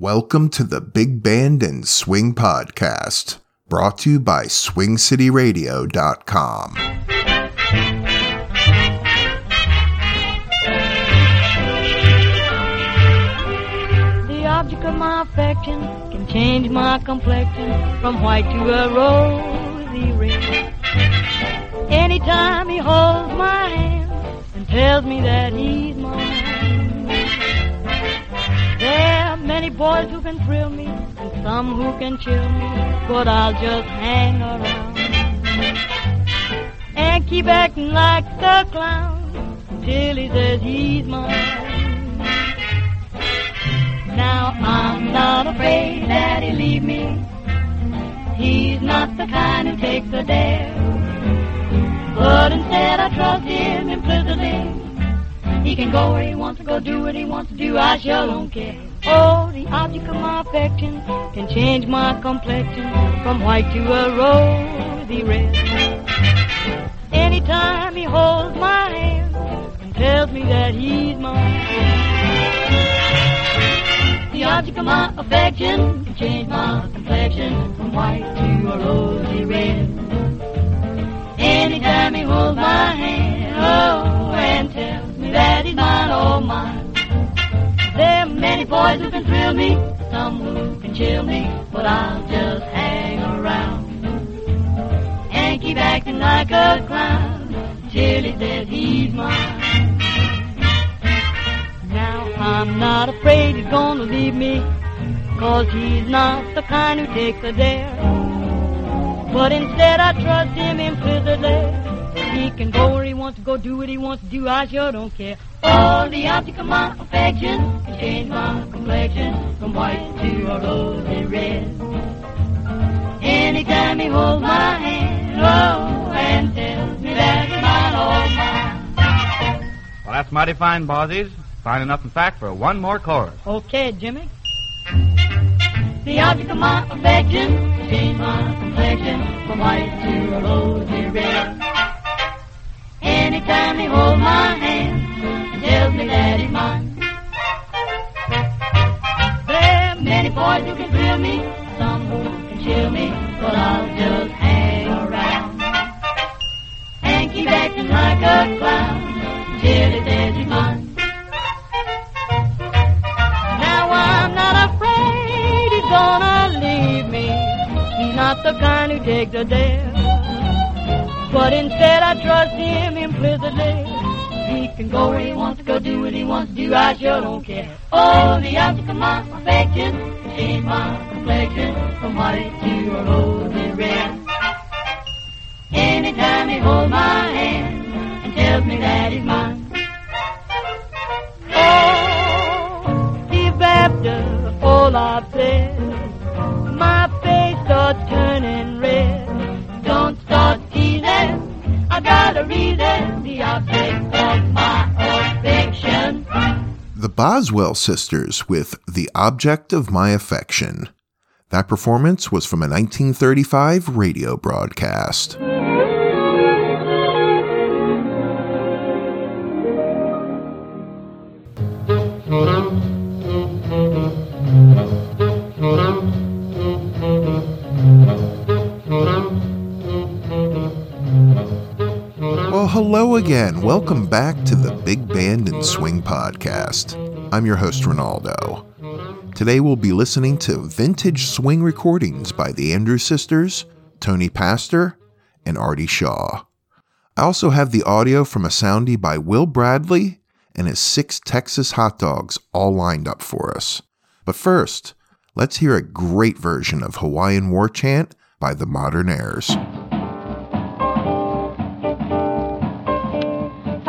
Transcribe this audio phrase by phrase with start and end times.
[0.00, 3.36] Welcome to the Big Band and Swing Podcast,
[3.68, 6.74] brought to you by SwingCityRadio.com.
[14.26, 20.72] The object of my affection can change my complexion from white to a rosy red.
[21.90, 24.10] Anytime he holds my hand
[24.54, 26.29] and tells me that he's mine.
[29.60, 32.68] Many boys who can thrill me and some who can chill me,
[33.06, 34.96] but I'll just hang around
[36.96, 41.28] and keep acting like the clown till he says he's mine.
[44.16, 47.22] Now I'm not afraid that he'll leave me.
[48.36, 50.74] He's not the kind who takes a dare.
[52.14, 55.68] But instead I trust him implicitly.
[55.68, 57.98] He can go where he wants to go, do what he wants to do, I
[57.98, 58.89] sure don't care.
[59.06, 62.92] Oh, the object of my affection can change my complexion
[63.22, 65.56] from white to a rosy red.
[67.12, 69.34] Anytime he holds my hand
[69.80, 71.60] and tells me that he's mine.
[74.32, 79.88] The object of my affection can change my complexion from white to a rosy red.
[81.38, 86.79] Anytime he holds my hand, oh, and tells me that he's mine, oh, mine.
[88.40, 89.74] Many boys who can thrill me,
[90.10, 94.04] some who can chill me, but I'll just hang around
[95.30, 97.52] and keep acting like a clown
[97.92, 99.98] till he says he's mine.
[101.88, 104.64] Now I'm not afraid he's gonna leave me,
[105.38, 107.94] cause he's not the kind who takes a dare.
[109.34, 111.89] But instead I trust him implicitly.
[112.32, 114.66] He can go where he wants to go, do what he wants to do, I
[114.66, 115.36] sure don't care.
[115.62, 121.24] Oh, the object of my affection can change my complexion from white to a rosy
[121.26, 121.80] red.
[123.22, 129.72] Anytime he holds my hand, oh, and tells me that he's mine, oh, mine.
[130.04, 131.30] Well, that's mighty fine, Bozzies.
[131.62, 133.34] Fine enough, in fact, for one more chorus.
[133.46, 134.28] Okay, Jimmy.
[136.04, 141.60] The object of my affection can change my complexion from white to a rosy red.
[143.32, 145.22] Anytime he holds my hand
[145.54, 146.96] and tells me that he's mine.
[149.46, 151.36] There are many boys who can thrill me,
[151.78, 153.08] some who can chill me,
[153.40, 155.62] but I'll just hang around
[157.04, 160.92] and keep acting like a clown till he says he's mine.
[163.62, 167.26] Now I'm not afraid he's gonna leave me.
[167.96, 169.86] He's not the kind who takes a dare.
[171.40, 173.72] But instead I trust him implicitly.
[174.52, 176.94] He can go where he wants to go, do what he wants to do, I
[176.98, 177.78] sure don't care.
[177.90, 179.90] Oh, the object of my affection
[180.36, 184.20] change my complexion from white to a rosy red.
[185.72, 187.86] Anytime he holds my hand
[188.22, 189.72] and tells me that he's mine.
[191.54, 195.79] Oh, if after all I've said,
[201.90, 204.80] I got a reason, the of my.
[207.00, 210.90] The Boswell Sisters with The Object of My Affection.
[211.48, 215.38] That performance was from a 1935 radio broadcast.
[233.16, 233.60] Again.
[233.60, 236.94] Welcome back to the Big Band and Swing Podcast.
[237.32, 239.34] I'm your host, Ronnaldo.
[239.34, 243.66] Today we'll be listening to vintage swing recordings by the Andrews Sisters,
[243.98, 244.96] Tony Pastor,
[245.44, 246.44] and Artie Shaw.
[247.16, 250.20] I also have the audio from a soundie by Will Bradley
[250.54, 253.82] and his six Texas hot dogs all lined up for us.
[254.24, 254.94] But first,
[255.34, 259.48] let's hear a great version of Hawaiian War Chant by the Modernaires.
[259.48, 259.79] Tahawila,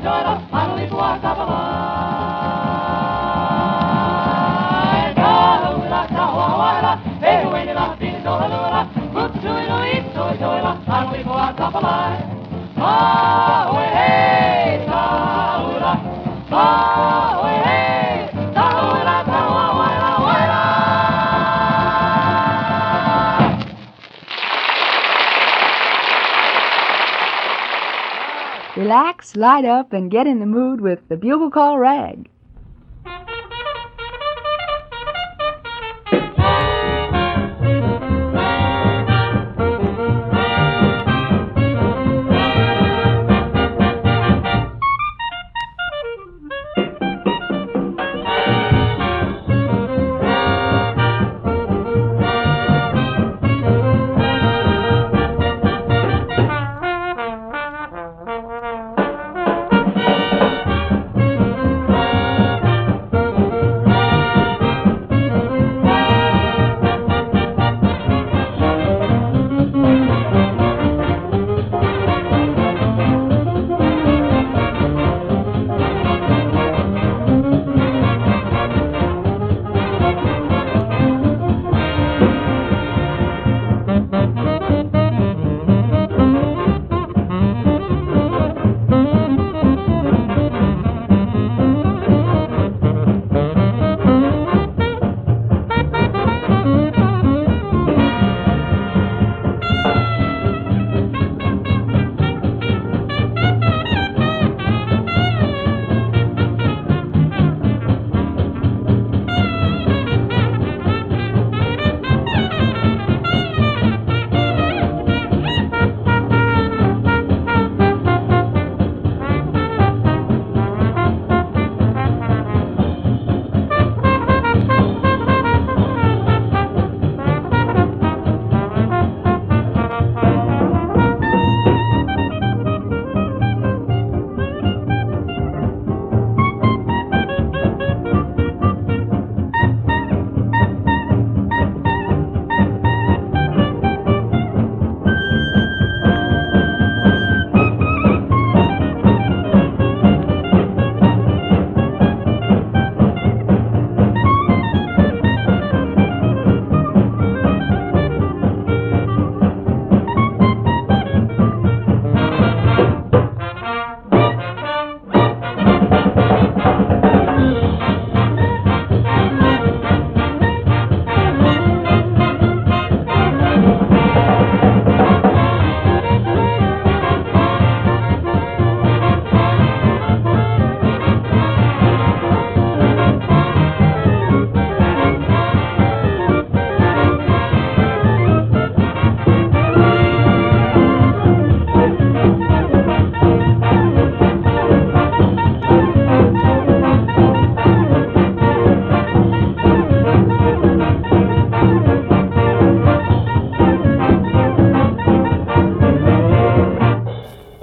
[0.00, 2.07] joy la, finally walk up
[28.88, 32.27] Relax, light up, and get in the mood with the Bugle Call Rag.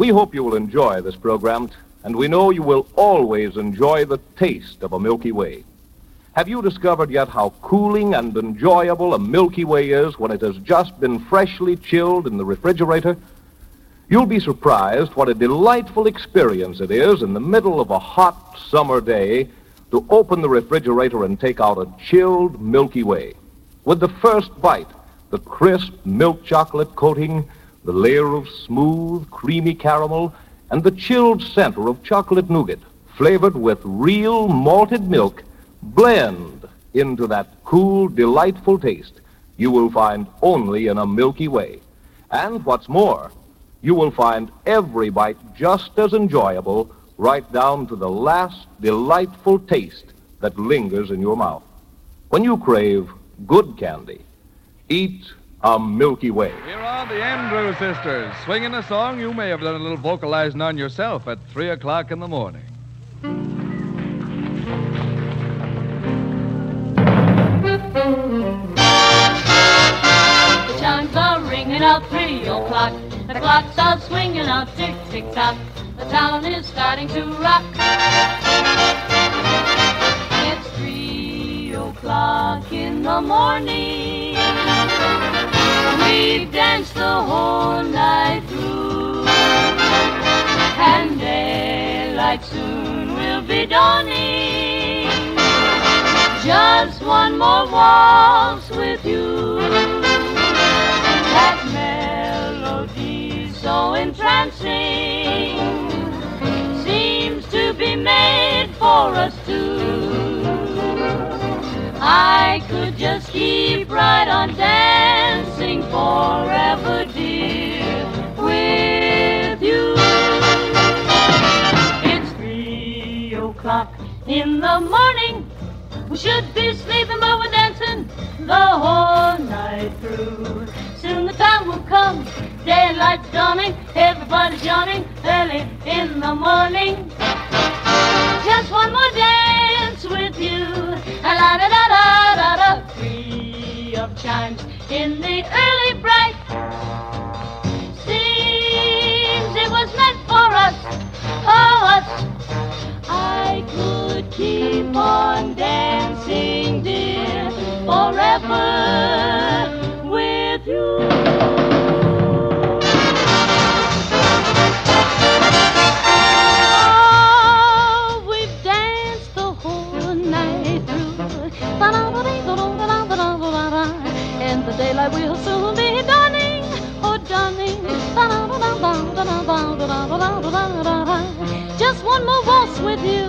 [0.05, 1.71] We hope you will enjoy this program,
[2.03, 5.63] and we know you will always enjoy the taste of a Milky Way.
[6.33, 10.57] Have you discovered yet how cooling and enjoyable a Milky Way is when it has
[10.57, 13.17] just been freshly chilled in the refrigerator?
[14.07, 18.59] You'll be surprised what a delightful experience it is in the middle of a hot
[18.69, 19.50] summer day
[19.89, 23.33] to open the refrigerator and take out a chilled Milky Way.
[23.85, 24.91] With the first bite,
[25.31, 27.50] the crisp milk chocolate coating,
[27.85, 30.33] the layer of smooth, creamy caramel,
[30.71, 32.79] and the chilled center of chocolate nougat,
[33.15, 35.43] flavored with real malted milk,
[35.81, 39.21] blend into that cool, delightful taste
[39.57, 41.79] you will find only in a Milky Way.
[42.31, 43.31] And what's more,
[43.81, 50.05] you will find every bite just as enjoyable right down to the last delightful taste
[50.41, 51.63] that lingers in your mouth.
[52.29, 53.09] When you crave
[53.47, 54.21] good candy,
[54.89, 55.23] eat
[55.62, 56.53] a Milky Way.
[56.65, 60.62] Here are the Andrews Sisters, swinging a song you may have done a little vocalizing
[60.62, 62.63] on yourself at 3 o'clock in the morning.
[70.65, 72.93] The chimes are ringing out three o'clock.
[73.27, 75.57] The clocks are swinging out tick tick tock.
[75.97, 77.63] The town is starting to rock.
[80.47, 84.34] It's three o'clock in the morning.
[86.05, 89.25] We've danced the whole night through.
[90.77, 95.09] And daylight soon will be dawning.
[96.43, 99.57] Just one more waltz with you.
[101.33, 105.57] That melody so entrancing
[106.83, 110.04] seems to be made for us two.
[112.07, 118.05] I could just keep right on dancing forever, dear,
[118.38, 119.95] with you.
[122.05, 123.91] It's three o'clock
[124.27, 125.50] in the morning.
[126.07, 128.07] We should be sleeping, but we're dancing
[128.45, 130.67] the whole night through.
[131.01, 132.24] Soon the time will come,
[132.65, 137.12] daylight's dawning, everybody's yawning early in the morning.
[138.45, 140.94] Just one more dance with you.
[141.25, 142.88] La da da da da da.
[142.94, 146.36] Three of chimes in the early bright.
[148.05, 150.75] Seems it was meant for us,
[151.48, 152.08] oh us.
[153.10, 157.50] I could keep on dancing, dear,
[157.88, 159.54] forever
[174.55, 176.63] And the daylight will soon be dawning,
[177.03, 177.83] oh dawning.
[181.77, 183.27] Just one more waltz with you.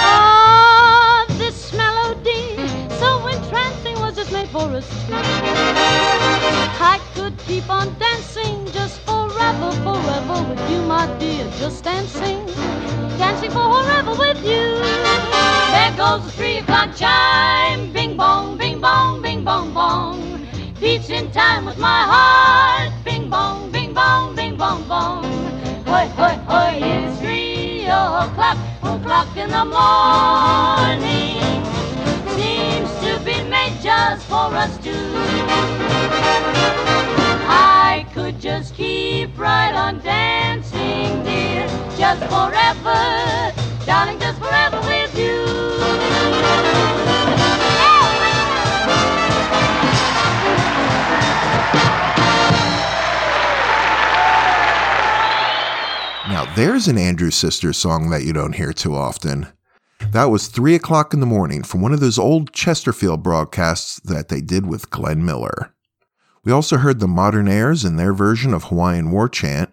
[0.00, 2.56] Ah, this melody,
[2.98, 4.88] so entrancing, was just made for us.
[6.80, 11.44] I could keep on dancing just forever, forever with you, my dear.
[11.58, 12.46] Just dancing,
[13.18, 15.23] dancing forever with you.
[15.84, 17.92] There goes the three o'clock chime.
[17.92, 20.48] Bing bong, bing bong, bing bong bong.
[20.80, 23.04] Beats in time with my heart.
[23.04, 25.24] Bing bong, bing bong, bing bong bong.
[25.84, 31.36] Hoy, hoy, hoy, it's three oh, o'clock, o'clock in the morning.
[32.32, 35.12] Seems to be made just for us two.
[37.46, 43.23] I could just keep right on dancing, dear, just forever,
[56.56, 59.48] there's an Andrews Sisters song that you don't hear too often.
[60.10, 64.28] That was 3 o'clock in the morning from one of those old Chesterfield broadcasts that
[64.28, 65.74] they did with Glenn Miller.
[66.44, 69.70] We also heard the Modernaires in their version of Hawaiian War Chant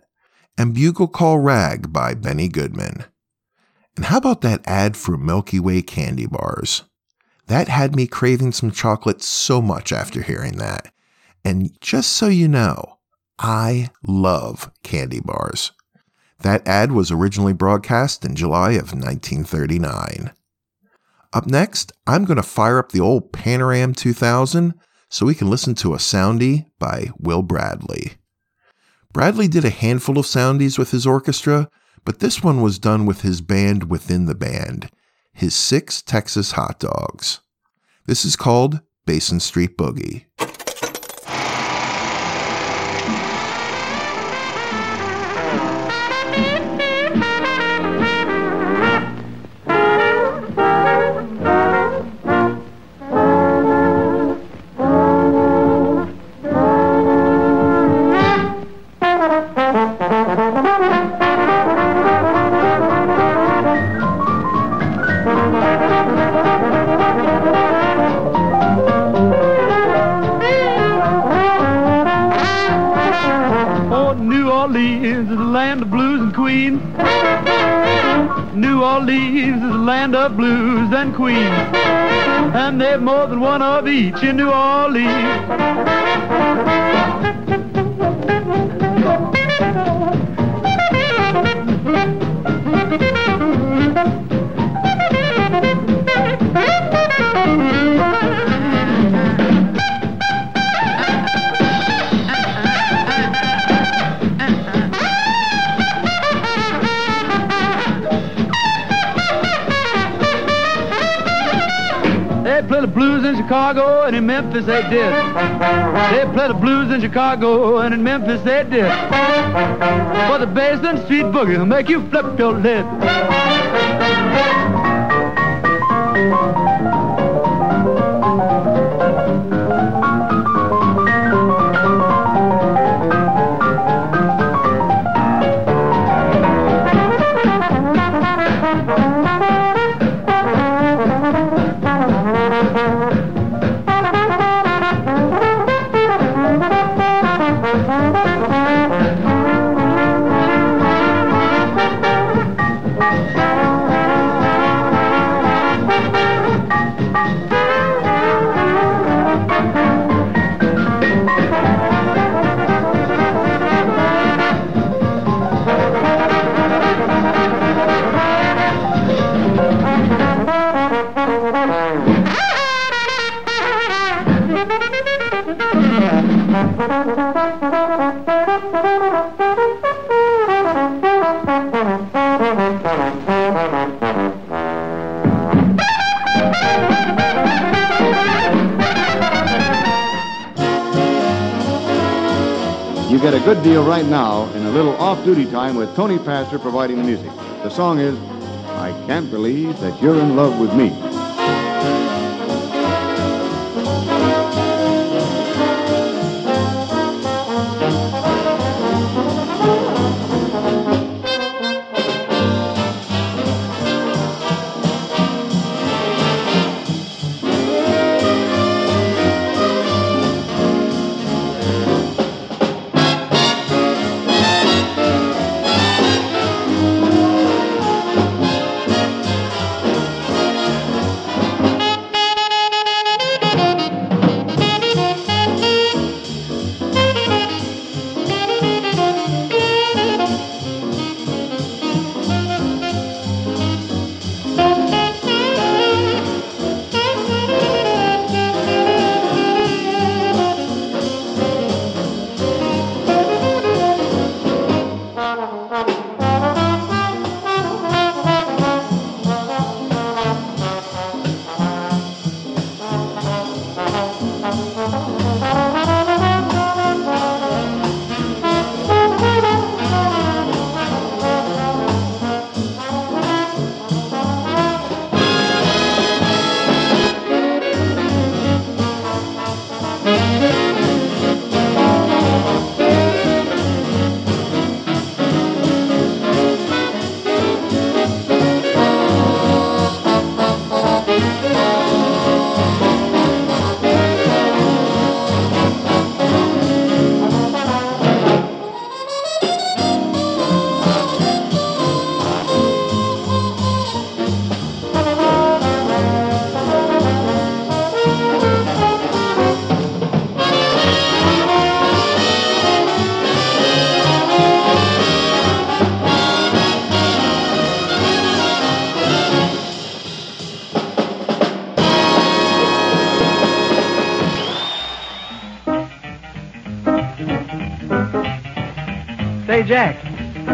[0.57, 3.05] and Bugle Call Rag by Benny Goodman.
[3.95, 6.83] And how about that ad for Milky Way candy bars?
[7.47, 10.93] That had me craving some chocolate so much after hearing that.
[11.43, 12.99] And just so you know,
[13.37, 15.73] I love candy bars.
[16.41, 20.31] That ad was originally broadcast in July of 1939.
[21.33, 24.73] Up next, I'm going to fire up the old Panoram 2000
[25.09, 28.13] so we can listen to a soundie by Will Bradley.
[29.13, 31.69] Bradley did a handful of soundies with his orchestra,
[32.05, 34.89] but this one was done with his band within the band,
[35.33, 37.41] his six Texas hot dogs.
[38.07, 40.25] This is called Basin Street Boogie.
[80.61, 81.75] Blues and queens.
[82.53, 85.11] And there's more than one of each in New Orleans.
[112.81, 115.13] The blues in Chicago and in Memphis they did.
[116.11, 118.89] They play the blues in Chicago and in Memphis they did.
[120.27, 122.85] But the Basin Street Boogie make you flip your lid.
[193.21, 196.57] Get a good deal right now in a little off duty time with Tony Pastor
[196.57, 197.31] providing the music.
[197.61, 198.17] The song is
[198.69, 201.10] I Can't Believe That You're in Love with Me.
[329.71, 330.03] Jack,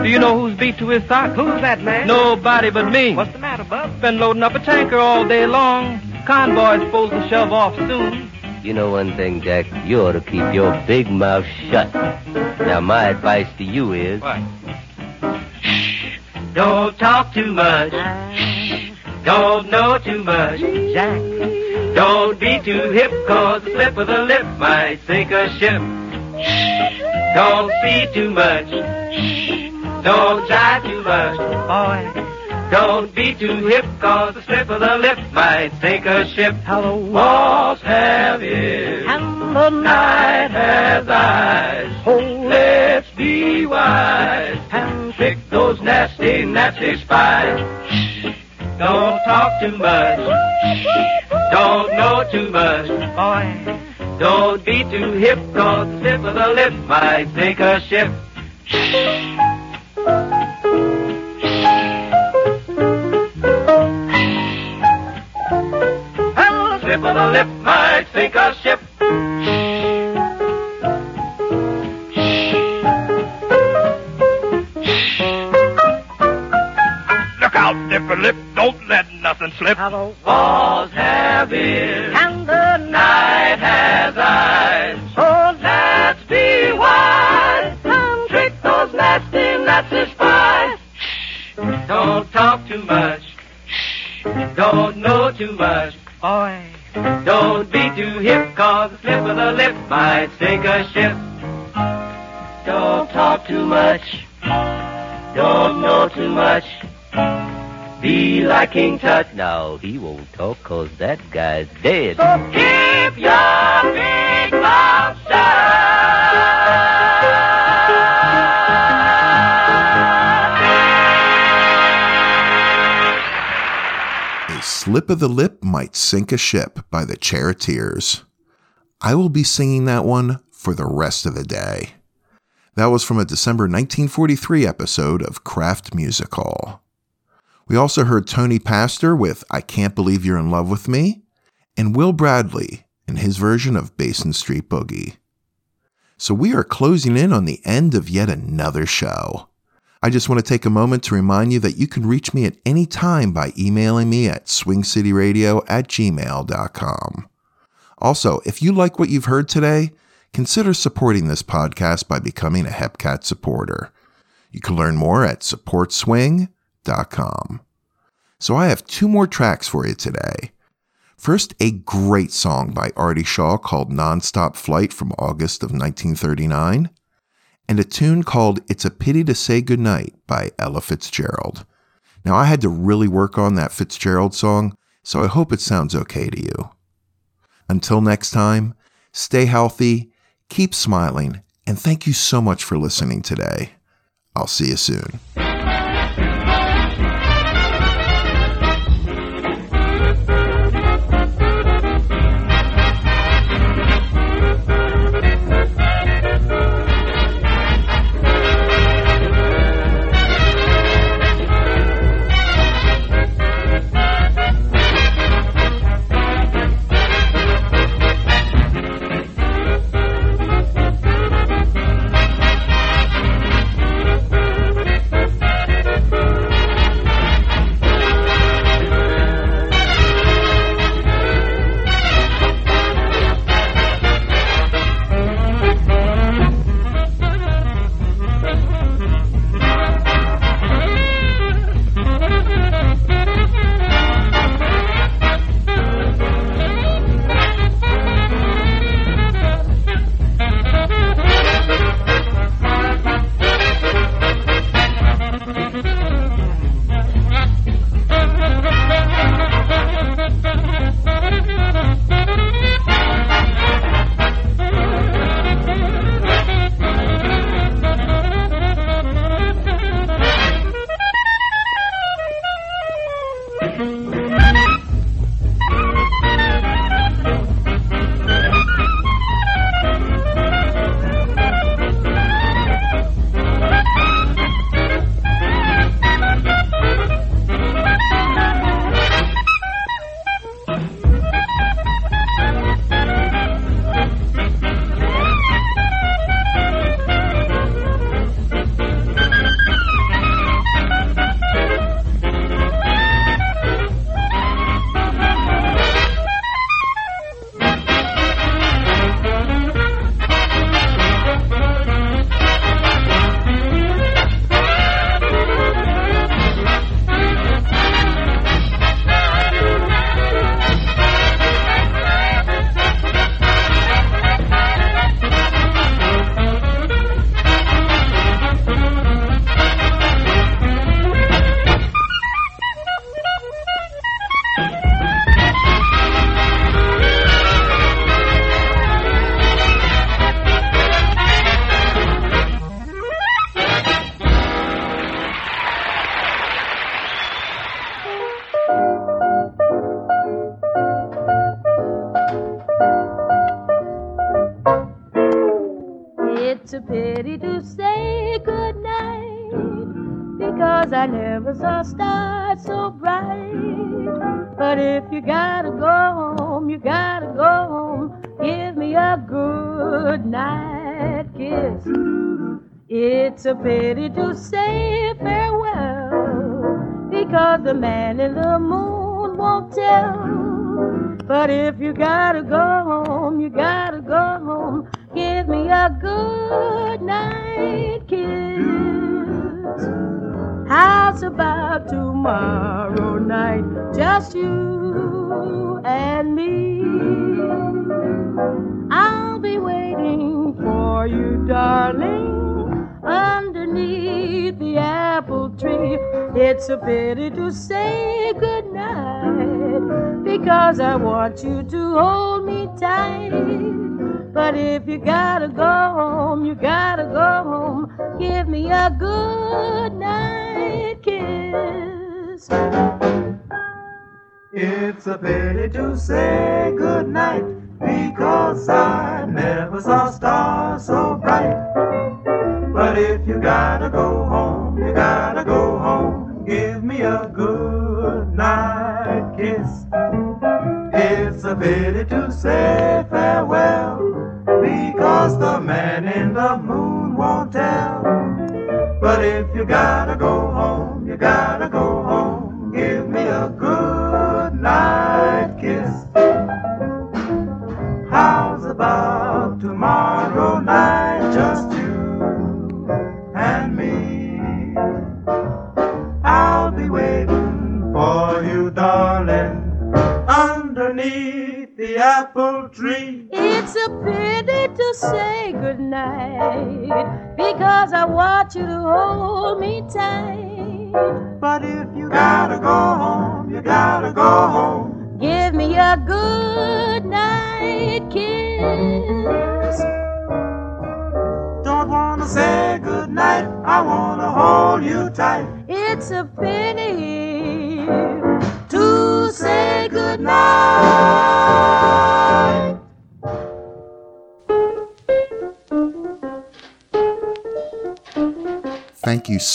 [0.03, 1.33] do you know who's beat to his sock?
[1.33, 2.05] Who's that, man?
[2.05, 3.15] Nobody but me.
[3.15, 3.99] What's the matter, Bub?
[3.99, 5.99] Been loading up a tanker all day long.
[6.27, 8.29] Convoy's supposed to shove off soon.
[8.61, 9.65] You know one thing, Jack.
[9.87, 11.91] You ought to keep your big mouth shut.
[11.95, 14.21] Now, my advice to you is.
[14.21, 14.39] What?
[16.53, 17.93] Don't talk too much.
[18.37, 18.91] Shh.
[19.23, 21.19] Don't know too much, Jack.
[21.95, 25.81] Don't be too hip, cause the slip of the lip might sink a ship.
[26.39, 26.77] Shh.
[27.33, 29.06] Don't see too much.
[30.03, 32.27] Don't try too much, boy.
[32.69, 36.53] Don't be too hip, cause the slip of the lip might sink a ship.
[36.63, 41.93] How the walls have ears, and the night has eyes.
[42.05, 47.59] Oh, let's be wise and trick those nasty, nasty spies.
[48.77, 50.19] Don't talk too much.
[51.51, 53.79] Don't know too much, boy.
[54.19, 58.11] Don't be too hip, cause the slip of the lip might sink a ship.
[66.97, 68.79] Slip of the lip might sink a ship.
[77.39, 78.35] Look out, Dipper Lip.
[78.55, 79.77] Don't let nothing slip.
[79.77, 84.99] How the walls have ears, and the night has eyes.
[85.15, 90.79] So let's be wise and trick those nasty, nasty spies.
[91.87, 93.21] Don't talk too much.
[94.55, 96.76] Don't know too much, boy.
[97.25, 101.15] Don't be too hip, cause the slip of the lip might sink a ship.
[102.65, 104.25] Don't talk too much.
[105.35, 106.65] Don't know too much.
[108.01, 109.33] Be be like King Tut.
[109.35, 112.17] Now, he won't talk 'cause that guy's dead.
[112.17, 114.06] So keep your
[124.87, 128.23] Slip of the Lip Might Sink a Ship by the Charioteers.
[129.01, 131.95] I will be singing that one for the rest of the day.
[132.75, 136.81] That was from a December 1943 episode of Kraft Music Hall.
[137.67, 141.21] We also heard Tony Pastor with I Can't Believe You're in Love with Me,
[141.75, 145.17] and Will Bradley in his version of Basin Street Boogie.
[146.17, 149.49] So we are closing in on the end of yet another show.
[150.01, 152.45] I just want to take a moment to remind you that you can reach me
[152.45, 157.29] at any time by emailing me at swingcityradio at gmail.com.
[157.97, 159.91] Also, if you like what you've heard today,
[160.33, 163.91] consider supporting this podcast by becoming a Hepcat supporter.
[164.51, 167.61] You can learn more at supportswing.com.
[168.39, 170.51] So I have two more tracks for you today.
[171.17, 176.91] First, a great song by Artie Shaw called Nonstop Flight from August of 1939
[177.67, 181.65] and a tune called It's a Pity to Say Goodnight by Ella Fitzgerald.
[182.23, 185.95] Now, I had to really work on that Fitzgerald song, so I hope it sounds
[185.95, 186.69] okay to you.
[187.69, 188.73] Until next time,
[189.11, 190.11] stay healthy,
[190.49, 193.71] keep smiling, and thank you so much for listening today.
[194.35, 195.19] I'll see you soon.
[360.87, 364.55] Because I never saw stars so bright.
[364.57, 368.21] But if you gotta go home, you gotta go home.
[368.41, 371.83] Give me a good night kiss.
[372.87, 381.17] It's a pity to say farewell because the man in the moon won't tell.
[381.27, 382.86] But if you gotta go
[391.17, 393.65] How's about tomorrow night?
[393.95, 396.83] Just you and me.
[398.91, 405.97] I'll be waiting for you, darling, underneath the apple tree.
[406.39, 413.86] It's a pity to say goodnight because I want you to hold me tight.
[414.37, 417.91] But if you gotta go home, you gotta go home.
[418.19, 422.47] Give me a good night kiss.
[424.53, 427.45] It's a pity to say goodnight
[427.79, 431.57] because I never saw stars so bright.
[432.71, 436.45] But if you gotta go home, you gotta go home.
[436.45, 439.87] Give me a good night kiss.
[441.47, 448.03] A pity to say farewell because the man in the moon won't tell.
[448.99, 452.73] But if you gotta go home, you gotta go home.
[452.75, 455.89] Give me a good night kiss.
[458.11, 461.33] How's about tomorrow night?
[461.33, 461.76] Just